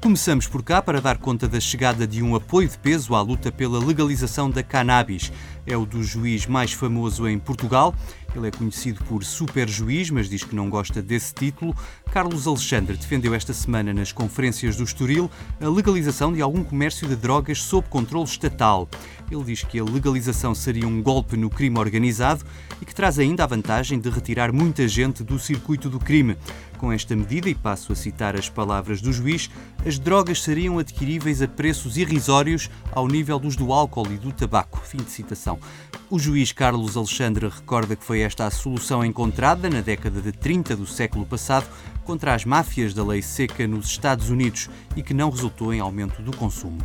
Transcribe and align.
Começamos 0.02 0.46
por 0.46 0.62
cá 0.62 0.80
para 0.80 1.00
dar 1.00 1.16
conta 1.18 1.48
da 1.48 1.58
chegada 1.58 2.06
de 2.06 2.22
um 2.22 2.36
apoio 2.36 2.68
de 2.68 2.78
peso 2.78 3.14
à 3.14 3.20
luta 3.22 3.50
pela 3.50 3.84
legalização 3.84 4.48
da 4.48 4.62
cannabis. 4.62 5.32
É 5.66 5.76
o 5.76 5.86
do 5.86 6.02
juiz 6.02 6.46
mais 6.46 6.72
famoso 6.72 7.26
em 7.26 7.38
Portugal. 7.38 7.94
Ele 8.36 8.48
é 8.48 8.50
conhecido 8.50 9.02
por 9.04 9.24
super 9.24 9.66
juiz, 9.66 10.10
mas 10.10 10.28
diz 10.28 10.44
que 10.44 10.54
não 10.54 10.68
gosta 10.68 11.00
desse 11.00 11.32
título. 11.32 11.74
Carlos 12.12 12.46
Alexandre 12.46 12.94
defendeu 12.94 13.34
esta 13.34 13.54
semana 13.54 13.94
nas 13.94 14.12
conferências 14.12 14.76
do 14.76 14.84
Estoril 14.84 15.30
a 15.58 15.66
legalização 15.66 16.30
de 16.30 16.42
algum 16.42 16.62
comércio 16.62 17.08
de 17.08 17.16
drogas 17.16 17.62
sob 17.62 17.88
controle 17.88 18.26
estatal. 18.26 18.86
Ele 19.30 19.42
diz 19.42 19.62
que 19.62 19.78
a 19.78 19.84
legalização 19.84 20.54
seria 20.54 20.86
um 20.86 21.02
golpe 21.02 21.36
no 21.36 21.48
crime 21.48 21.78
organizado 21.78 22.44
e 22.80 22.84
que 22.84 22.94
traz 22.94 23.18
ainda 23.18 23.44
a 23.44 23.46
vantagem 23.46 23.98
de 23.98 24.10
retirar 24.10 24.52
muita 24.52 24.86
gente 24.86 25.24
do 25.24 25.38
circuito 25.38 25.88
do 25.88 25.98
crime. 25.98 26.36
Com 26.76 26.92
esta 26.92 27.16
medida, 27.16 27.48
e 27.48 27.54
passo 27.54 27.92
a 27.92 27.96
citar 27.96 28.36
as 28.36 28.50
palavras 28.50 29.00
do 29.00 29.10
juiz, 29.10 29.50
as 29.84 29.98
drogas 29.98 30.42
seriam 30.42 30.78
adquiríveis 30.78 31.40
a 31.40 31.48
preços 31.48 31.96
irrisórios 31.96 32.68
ao 32.92 33.08
nível 33.08 33.38
dos 33.38 33.56
do 33.56 33.72
álcool 33.72 34.12
e 34.12 34.18
do 34.18 34.30
tabaco. 34.30 34.82
Fim 34.84 34.98
de 34.98 35.10
citação. 35.10 35.58
O 36.10 36.18
juiz 36.18 36.52
Carlos 36.52 36.96
Alexandre 36.96 37.48
recorda 37.48 37.96
que 37.96 38.04
foi 38.04 38.25
esta 38.26 38.44
a 38.44 38.50
solução 38.50 39.04
encontrada 39.04 39.70
na 39.70 39.80
década 39.80 40.20
de 40.20 40.32
30 40.32 40.76
do 40.76 40.86
século 40.86 41.24
passado 41.24 41.66
contra 42.04 42.34
as 42.34 42.44
máfias 42.44 42.92
da 42.92 43.04
lei 43.04 43.22
seca 43.22 43.66
nos 43.66 43.86
Estados 43.86 44.30
Unidos 44.30 44.68
e 44.96 45.02
que 45.02 45.14
não 45.14 45.30
resultou 45.30 45.72
em 45.72 45.78
aumento 45.78 46.20
do 46.20 46.36
consumo. 46.36 46.78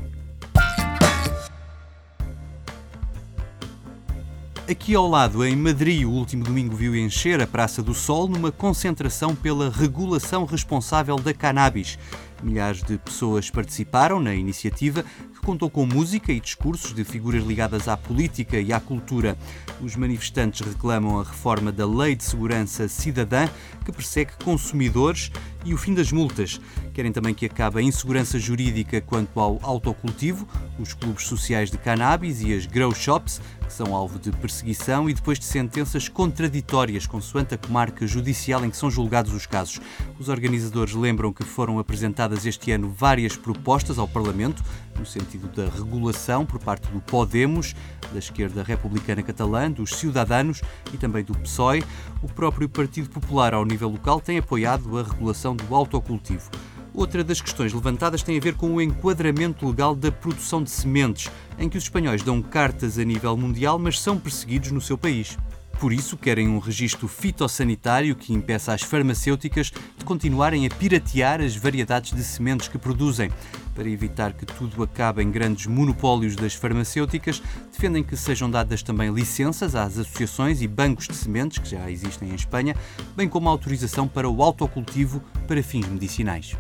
Aqui 4.70 4.96
ao 4.96 5.08
lado, 5.08 5.44
em 5.44 5.56
Madrid, 5.56 6.06
o 6.06 6.12
último 6.12 6.44
domingo 6.44 6.76
viu 6.76 6.96
encher 6.96 7.42
a 7.42 7.48
Praça 7.48 7.82
do 7.82 7.94
Sol 7.94 8.28
numa 8.28 8.52
concentração 8.52 9.36
pela 9.36 9.70
regulação 9.70 10.46
responsável 10.46 11.18
da 11.18 11.34
cannabis. 11.34 11.98
Milhares 12.44 12.82
de 12.84 12.98
pessoas 12.98 13.50
participaram 13.50 14.20
na 14.20 14.34
iniciativa, 14.34 15.04
que 15.04 15.40
contou 15.42 15.70
com 15.70 15.86
música 15.86 16.32
e 16.32 16.40
discursos 16.40 16.94
de 16.94 17.04
figuras 17.04 17.44
ligadas 17.44 17.88
à 17.88 17.96
política 17.96 18.60
e 18.60 18.74
à 18.74 18.80
cultura. 18.80 19.38
Os 19.82 19.96
manifestantes 19.96 20.66
reclamam 20.66 21.20
a 21.20 21.24
reforma 21.24 21.72
da 21.72 21.86
Lei 21.86 22.16
de 22.16 22.24
Segurança 22.24 22.88
Cidadã, 22.88 23.48
que 23.86 23.92
persegue 23.92 24.32
consumidores, 24.44 25.32
e 25.64 25.74
o 25.74 25.78
fim 25.78 25.94
das 25.94 26.12
multas. 26.12 26.60
Querem 26.94 27.12
também 27.12 27.34
que 27.34 27.46
acabe 27.46 27.80
a 27.80 27.84
insegurança 27.84 28.40
jurídica 28.40 29.00
quanto 29.02 29.40
ao 29.40 29.60
autocultivo, 29.62 30.48
os 30.80 30.94
clubes 30.94 31.28
sociais 31.28 31.70
de 31.70 31.78
cannabis 31.78 32.42
e 32.42 32.54
as 32.54 32.66
grow 32.66 32.94
shops, 32.94 33.40
são 33.72 33.96
alvo 33.96 34.20
de 34.20 34.32
perseguição 34.32 35.10
e 35.10 35.14
depois 35.14 35.40
de 35.40 35.46
sentenças 35.46 36.10
contraditórias 36.10 37.08
consoante 37.08 37.56
a 37.56 37.58
comarca 37.58 38.06
judicial 38.06 38.64
em 38.66 38.70
que 38.70 38.78
são 38.78 38.92
julgados 38.92 39.34
os 39.34 39.46
casos. 39.46 39.80
Os 40.20 40.30
organizadores 40.30 40.94
lembram 40.94 41.32
que 41.32 41.44
foram 41.44 41.80
apresentadas 41.80 42.46
este 42.46 42.72
ano 42.72 42.90
várias 42.90 43.36
propostas 43.36 43.98
ao 43.98 44.08
Parlamento, 44.08 44.64
no 44.98 45.06
sentido 45.06 45.48
da 45.48 45.70
regulação 45.70 46.46
por 46.46 46.60
parte 46.60 46.92
do 46.92 47.00
Podemos, 47.02 47.74
da 48.12 48.20
esquerda 48.20 48.62
republicana 48.62 49.24
catalã, 49.24 49.72
dos 49.72 49.92
Ciudadanos 49.92 50.62
e 50.94 50.98
também 50.98 51.24
do 51.24 51.34
PSOE. 51.34 51.84
O 52.22 52.28
próprio 52.28 52.68
Partido 52.68 53.10
Popular, 53.10 53.54
ao 53.54 53.66
nível 53.66 53.90
local, 53.90 54.20
tem 54.20 54.38
apoiado 54.38 54.98
a 54.98 55.04
regulação 55.04 55.56
do 55.56 55.74
autocultivo. 55.74 56.50
Outra 56.94 57.24
das 57.24 57.40
questões 57.40 57.72
levantadas 57.72 58.22
tem 58.22 58.38
a 58.38 58.42
ver 58.42 58.56
com 58.56 58.76
o 58.76 58.82
enquadramento 58.82 59.66
legal 59.66 59.96
da 59.96 60.12
produção 60.12 60.62
de 60.62 60.70
sementes, 60.70 61.32
em 61.58 61.70
que 61.70 61.78
os 61.78 61.84
espanhóis 61.86 62.22
dão 62.22 62.42
cartas 62.42 63.00
a 63.00 63.04
nível 63.04 63.36
mundial, 63.38 63.80
mas 63.80 64.00
são 64.00 64.20
perseguidos 64.20 64.72
no 64.72 64.82
seu 64.82 64.98
país. 64.98 65.38
Por 65.80 65.94
isso, 65.94 66.18
querem 66.18 66.50
um 66.50 66.60
registro 66.60 67.08
fitossanitário 67.08 68.16
que 68.16 68.34
impeça 68.34 68.74
as 68.74 68.82
farmacêuticas 68.82 69.72
de 69.98 70.06
continuarem 70.06 70.68
a 70.68 70.70
piratear 70.70 71.42
as 71.42 71.56
variedades 71.56 72.14
de 72.14 72.24
sementes 72.24 72.68
que 72.68 72.78
produzem. 72.78 73.32
Para 73.74 73.90
evitar 73.90 74.34
que 74.34 74.46
tudo 74.46 74.84
acabe 74.84 75.24
em 75.24 75.32
grandes 75.32 75.66
monopólios 75.66 76.36
das 76.36 76.54
farmacêuticas, 76.54 77.42
defendem 77.72 78.04
que 78.04 78.18
sejam 78.18 78.50
dadas 78.50 78.84
também 78.84 79.14
licenças 79.14 79.76
às 79.76 79.98
associações 79.98 80.62
e 80.62 80.68
bancos 80.68 81.08
de 81.08 81.16
sementes, 81.16 81.58
que 81.58 81.70
já 81.70 81.90
existem 81.90 82.30
em 82.30 82.36
Espanha, 82.36 82.76
bem 83.16 83.28
como 83.30 83.50
autorização 83.50 84.08
para 84.08 84.30
o 84.30 84.44
autocultivo 84.44 85.22
para 85.48 85.64
fins 85.64 85.88
medicinais. 85.88 86.58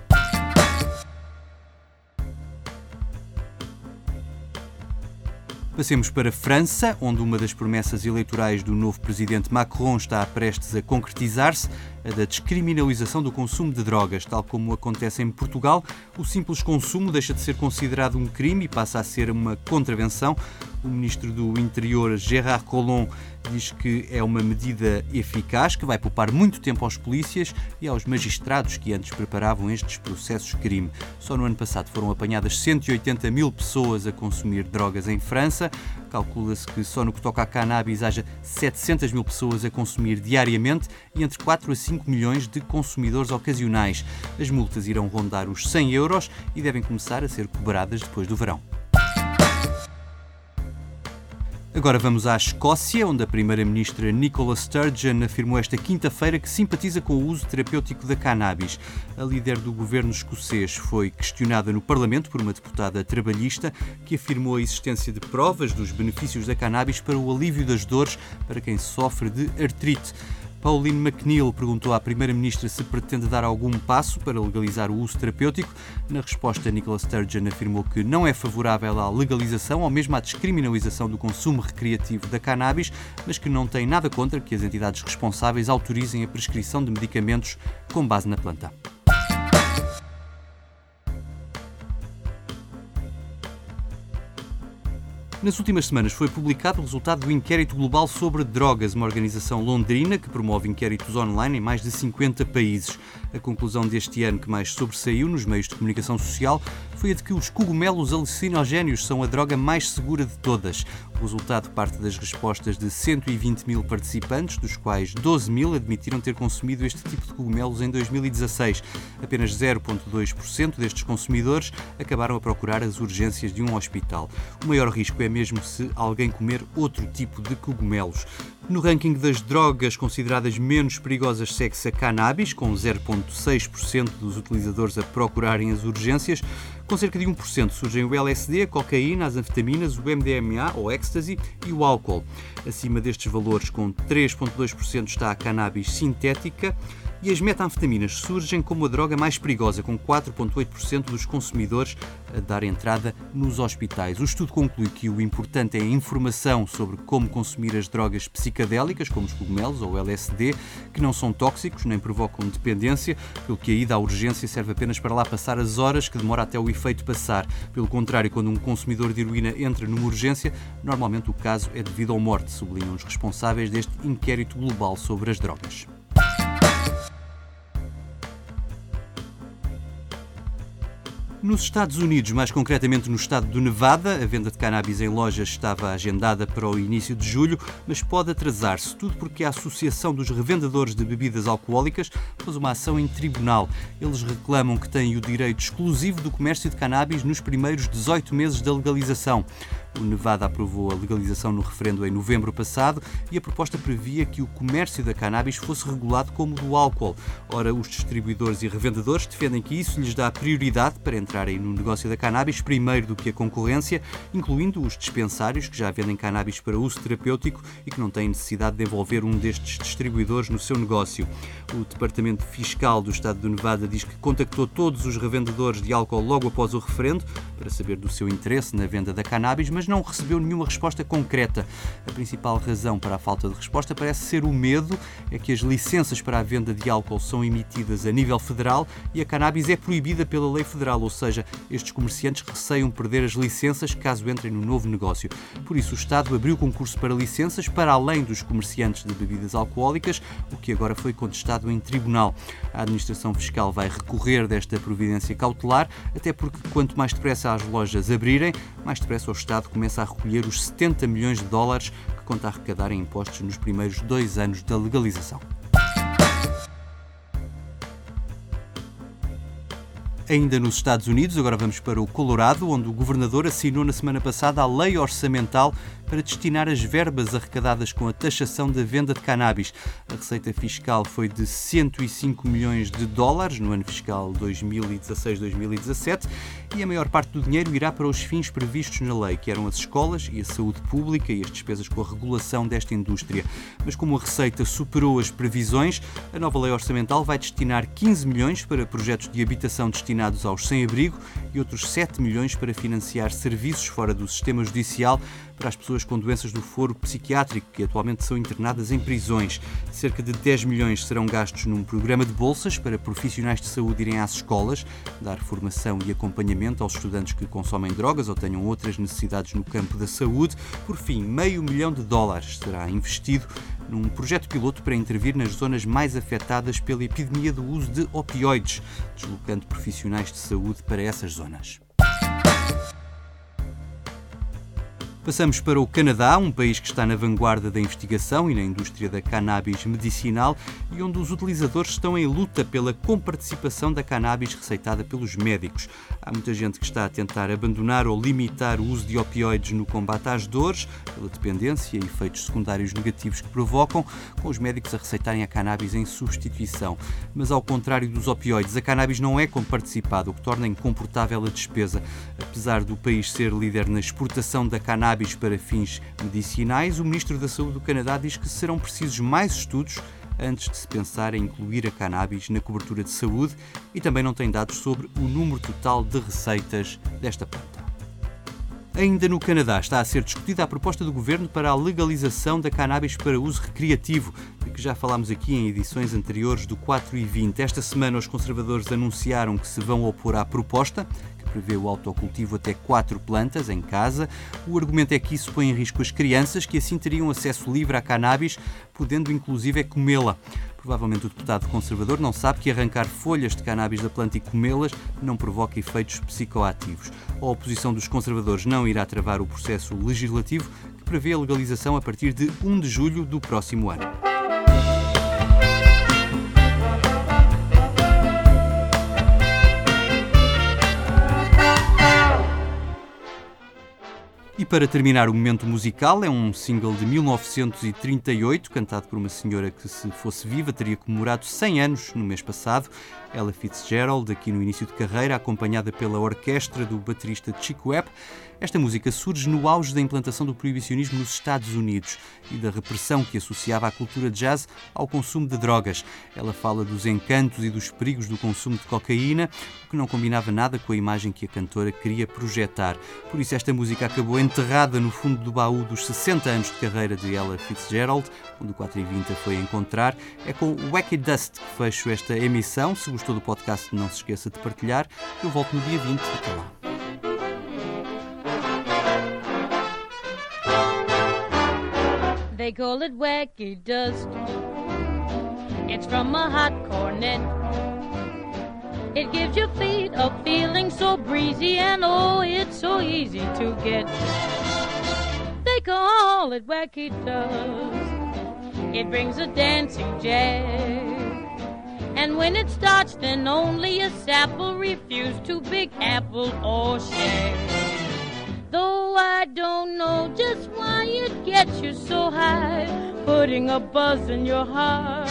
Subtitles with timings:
[5.76, 10.76] Passemos para a França, onde uma das promessas eleitorais do novo presidente Macron está prestes
[10.76, 11.70] a concretizar-se,
[12.04, 14.26] a da descriminalização do consumo de drogas.
[14.26, 15.82] Tal como acontece em Portugal,
[16.18, 20.36] o simples consumo deixa de ser considerado um crime e passa a ser uma contravenção.
[20.84, 23.08] O ministro do Interior, Gérard Collomb,
[23.52, 28.06] diz que é uma medida eficaz que vai poupar muito tempo aos polícias e aos
[28.06, 30.90] magistrados que antes preparavam estes processos de crime.
[31.20, 35.70] Só no ano passado foram apanhadas 180 mil pessoas a consumir drogas em França.
[36.10, 40.88] Calcula-se que só no que toca a cannabis haja 700 mil pessoas a consumir diariamente
[41.16, 44.04] e entre 4 a 5 milhões de consumidores ocasionais.
[44.40, 48.36] As multas irão rondar os 100 euros e devem começar a ser cobradas depois do
[48.36, 48.60] verão.
[51.74, 57.14] Agora vamos à Escócia, onde a Primeira-Ministra Nicola Sturgeon afirmou esta quinta-feira que simpatiza com
[57.14, 58.78] o uso terapêutico da cannabis.
[59.18, 63.72] A líder do governo escocês foi questionada no Parlamento por uma deputada trabalhista
[64.04, 68.20] que afirmou a existência de provas dos benefícios da cannabis para o alívio das dores
[68.50, 70.14] para quem sofre de artrite.
[70.62, 75.74] Pauline McNeill perguntou à Primeira-Ministra se pretende dar algum passo para legalizar o uso terapêutico.
[76.08, 81.10] Na resposta, Nicola Sturgeon afirmou que não é favorável à legalização ou mesmo à descriminalização
[81.10, 82.94] do consumo recreativo da cannabis,
[83.26, 87.58] mas que não tem nada contra que as entidades responsáveis autorizem a prescrição de medicamentos
[87.92, 88.72] com base na planta.
[95.44, 100.16] Nas últimas semanas foi publicado o resultado do Inquérito Global sobre Drogas, uma organização londrina
[100.16, 103.00] que promove inquéritos online em mais de 50 países.
[103.34, 106.62] A conclusão deste ano que mais sobressaiu nos meios de comunicação social
[107.02, 110.86] foi a de que os cogumelos alucinogénios são a droga mais segura de todas.
[111.16, 116.36] O resultado parte das respostas de 120 mil participantes, dos quais 12 mil admitiram ter
[116.36, 118.84] consumido este tipo de cogumelos em 2016.
[119.20, 124.30] Apenas 0,2% destes consumidores acabaram a procurar as urgências de um hospital.
[124.64, 128.28] O maior risco é mesmo se alguém comer outro tipo de cogumelos.
[128.70, 135.04] No ranking das drogas consideradas menos perigosas segue-se a cannabis, com 0,6% dos utilizadores a
[135.04, 136.42] procurarem as urgências.
[136.88, 141.38] Com cerca de 1% surgem o LSD, a cocaína, as anfetaminas, o MDMA ou ecstasy
[141.66, 142.24] e o álcool.
[142.66, 146.76] Acima destes valores, com 3,2% está a cannabis sintética
[147.24, 151.96] e as metanfetaminas surgem como a droga mais perigosa, com 4,8% dos consumidores
[152.36, 154.20] a dar entrada nos hospitais.
[154.20, 159.10] O estudo conclui que o importante é a informação sobre como consumir as drogas psicadélicas,
[159.10, 160.56] como os cogumelos ou LSD,
[160.94, 163.16] que não são tóxicos nem provocam dependência,
[163.46, 166.44] pelo que a ida à urgência serve apenas para lá passar as horas que demora
[166.44, 167.46] até o efeito passar.
[167.72, 170.54] Pelo contrário, quando um consumidor de heroína entra numa urgência,
[170.84, 175.40] normalmente o caso é devido à morte, sublinham os responsáveis deste inquérito global sobre as
[175.40, 175.88] drogas.
[181.44, 185.50] Nos Estados Unidos, mais concretamente no estado do Nevada, a venda de cannabis em lojas
[185.50, 187.58] estava agendada para o início de julho,
[187.88, 193.00] mas pode atrasar-se, tudo porque a Associação dos Revendedores de Bebidas Alcoólicas fez uma ação
[193.00, 193.68] em tribunal.
[194.00, 198.62] Eles reclamam que têm o direito exclusivo do comércio de cannabis nos primeiros 18 meses
[198.62, 199.44] da legalização.
[200.00, 203.02] O Nevada aprovou a legalização no referendo em novembro passado
[203.32, 207.16] e a proposta previa que o comércio da cannabis fosse regulado como o do álcool.
[207.50, 212.10] Ora, os distribuidores e revendedores defendem que isso lhes dá prioridade para entrarem no negócio
[212.10, 214.02] da cannabis primeiro do que a concorrência,
[214.34, 218.76] incluindo os dispensários que já vendem cannabis para uso terapêutico e que não têm necessidade
[218.76, 221.26] de envolver um destes distribuidores no seu negócio.
[221.74, 226.20] O Departamento Fiscal do Estado do Nevada diz que contactou todos os revendedores de álcool
[226.20, 227.24] logo após o referendo
[227.58, 231.66] para saber do seu interesse na venda da cannabis, mas não recebeu nenhuma resposta concreta.
[232.06, 235.00] A principal razão para a falta de resposta parece ser o medo,
[235.30, 239.22] é que as licenças para a venda de álcool são emitidas a nível federal e
[239.22, 241.21] a cannabis é proibida pela lei federal, ou seja,
[241.70, 245.30] estes comerciantes receiam perder as licenças caso entrem no novo negócio.
[245.66, 250.22] Por isso, o Estado abriu concurso para licenças para além dos comerciantes de bebidas alcoólicas,
[250.52, 252.34] o que agora foi contestado em tribunal.
[252.74, 258.10] A administração fiscal vai recorrer desta providência cautelar, até porque quanto mais depressa as lojas
[258.10, 258.54] abrirem,
[258.86, 262.92] mais depressa o Estado começa a recolher os 70 milhões de dólares que conta arrecadar
[262.92, 265.40] em impostos nos primeiros dois anos da legalização.
[270.32, 274.22] Ainda nos Estados Unidos, agora vamos para o Colorado, onde o governador assinou na semana
[274.22, 275.74] passada a lei orçamental
[276.06, 279.74] para destinar as verbas arrecadadas com a taxação da venda de cannabis.
[280.10, 286.28] A receita fiscal foi de 105 milhões de dólares no ano fiscal 2016-2017
[286.78, 289.68] e a maior parte do dinheiro irá para os fins previstos na lei, que eram
[289.68, 293.44] as escolas e a saúde pública e as despesas com a regulação desta indústria.
[293.86, 296.02] Mas como a receita superou as previsões,
[296.34, 301.18] a nova lei orçamental vai destinar 15 milhões para projetos de habitação destinados aos sem-abrigo
[301.54, 305.20] e outros 7 milhões para financiar serviços fora do sistema judicial
[305.62, 309.62] para as pessoas com doenças do foro psiquiátrico que atualmente são internadas em prisões.
[309.92, 314.20] Cerca de 10 milhões serão gastos num programa de bolsas para profissionais de saúde irem
[314.20, 314.86] às escolas,
[315.22, 319.98] dar formação e acompanhamento aos estudantes que consomem drogas ou tenham outras necessidades no campo
[319.98, 320.56] da saúde.
[320.88, 323.46] Por fim, meio milhão de dólares será investido
[323.92, 328.82] num projeto piloto para intervir nas zonas mais afetadas pela epidemia do uso de opioides,
[329.16, 331.80] deslocando profissionais de saúde para essas zonas.
[335.24, 339.08] Passamos para o Canadá, um país que está na vanguarda da investigação e na indústria
[339.08, 340.58] da cannabis medicinal
[340.92, 345.88] e onde os utilizadores estão em luta pela comparticipação da cannabis receitada pelos médicos.
[346.20, 349.86] Há muita gente que está a tentar abandonar ou limitar o uso de opioides no
[349.86, 354.04] combate às dores, pela dependência e efeitos secundários negativos que provocam,
[354.42, 356.98] com os médicos a receitarem a cannabis em substituição.
[357.36, 361.50] Mas ao contrário dos opioides, a cannabis não é comparticipada, o que torna incomportável a
[361.50, 362.02] despesa.
[362.42, 367.38] Apesar do país ser líder na exportação da cannabis, cannabis para fins medicinais, o Ministro
[367.38, 370.00] da Saúde do Canadá diz que serão precisos mais estudos
[370.40, 373.54] antes de se pensar em incluir a cannabis na cobertura de saúde
[373.94, 377.82] e também não tem dados sobre o número total de receitas desta planta.
[378.94, 382.70] Ainda no Canadá está a ser discutida a proposta do governo para a legalização da
[382.70, 384.34] cannabis para uso recreativo,
[384.66, 387.62] de que já falámos aqui em edições anteriores do 4 e 20.
[387.62, 391.08] Esta semana os conservadores anunciaram que se vão opor à proposta,
[391.52, 394.30] prevê o autocultivo até quatro plantas em casa.
[394.68, 397.98] O argumento é que isso põe em risco as crianças, que assim teriam acesso livre
[397.98, 398.58] à cannabis,
[398.94, 400.38] podendo inclusive comê-la.
[400.78, 404.92] Provavelmente o deputado conservador não sabe que arrancar folhas de cannabis da planta e comê-las
[405.22, 407.12] não provoca efeitos psicoativos.
[407.40, 410.68] A oposição dos conservadores não irá travar o processo legislativo
[410.98, 414.31] que prevê a legalização a partir de 1 de julho do próximo ano.
[424.72, 429.86] Para terminar o momento musical, é um single de 1938, cantado por uma senhora que,
[429.86, 432.90] se fosse viva, teria comemorado 100 anos no mês passado.
[433.34, 438.08] Ella Fitzgerald, aqui no início de carreira, acompanhada pela orquestra do baterista Chico Webb.
[438.62, 442.20] Esta música surge no auge da implantação do proibicionismo nos Estados Unidos
[442.52, 446.06] e da repressão que associava a cultura jazz ao consumo de drogas.
[446.36, 449.50] Ela fala dos encantos e dos perigos do consumo de cocaína,
[449.88, 452.96] o que não combinava nada com a imagem que a cantora queria projetar.
[453.32, 457.16] Por isso, esta música acabou enterrada no fundo do baú dos 60 anos de carreira
[457.16, 458.30] de Ella Fitzgerald,
[458.62, 460.16] onde o 4 e 20 a foi encontrar.
[460.46, 462.96] É com Wacky Dust que fecho esta emissão.
[462.96, 465.08] Se gostou do podcast, não se esqueça de partilhar.
[465.44, 466.20] Eu volto no dia 20.
[466.20, 466.81] Até lá.
[472.72, 474.30] They call it wacky dust.
[475.92, 477.42] It's from a hot cornet.
[479.14, 484.08] It gives your feet a feeling so breezy, and oh, it's so easy to get.
[485.66, 488.96] They call it wacky dust.
[488.96, 491.60] It brings a dancing jazz.
[492.16, 497.81] And when it starts, then only a sap will refuse to Big Apple or share.
[498.72, 502.88] Though I don't know just why it gets you so high,
[503.26, 505.30] putting a buzz in your heart.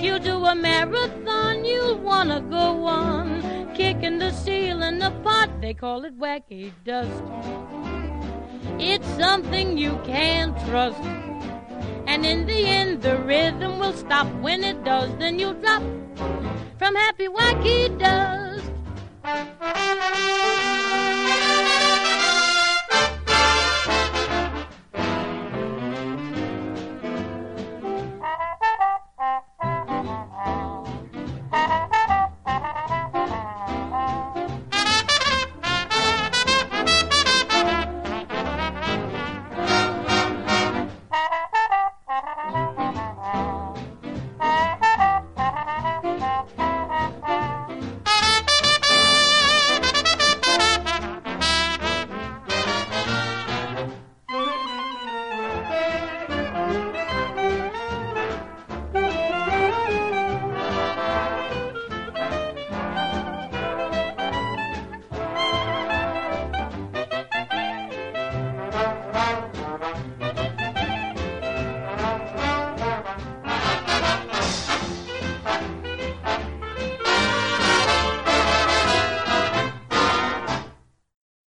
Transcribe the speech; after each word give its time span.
You 0.00 0.20
do 0.20 0.36
a 0.44 0.54
marathon, 0.54 1.64
you'll 1.64 1.98
wanna 1.98 2.40
go 2.42 2.84
on, 2.84 3.74
kicking 3.74 4.18
the 4.18 4.30
ceiling 4.30 5.02
apart. 5.02 5.50
They 5.60 5.74
call 5.74 6.04
it 6.04 6.16
wacky 6.16 6.70
dust. 6.84 7.24
It's 8.78 9.08
something 9.18 9.76
you 9.76 9.98
can't 10.04 10.56
trust. 10.66 11.02
And 12.06 12.24
in 12.24 12.46
the 12.46 12.66
end, 12.66 13.02
the 13.02 13.16
rhythm 13.18 13.80
will 13.80 13.94
stop. 13.94 14.28
When 14.40 14.62
it 14.62 14.84
does, 14.84 15.10
then 15.18 15.40
you'll 15.40 15.54
drop 15.54 15.82
from 16.78 16.94
happy 16.94 17.26
wacky 17.26 17.98
dust. 17.98 18.70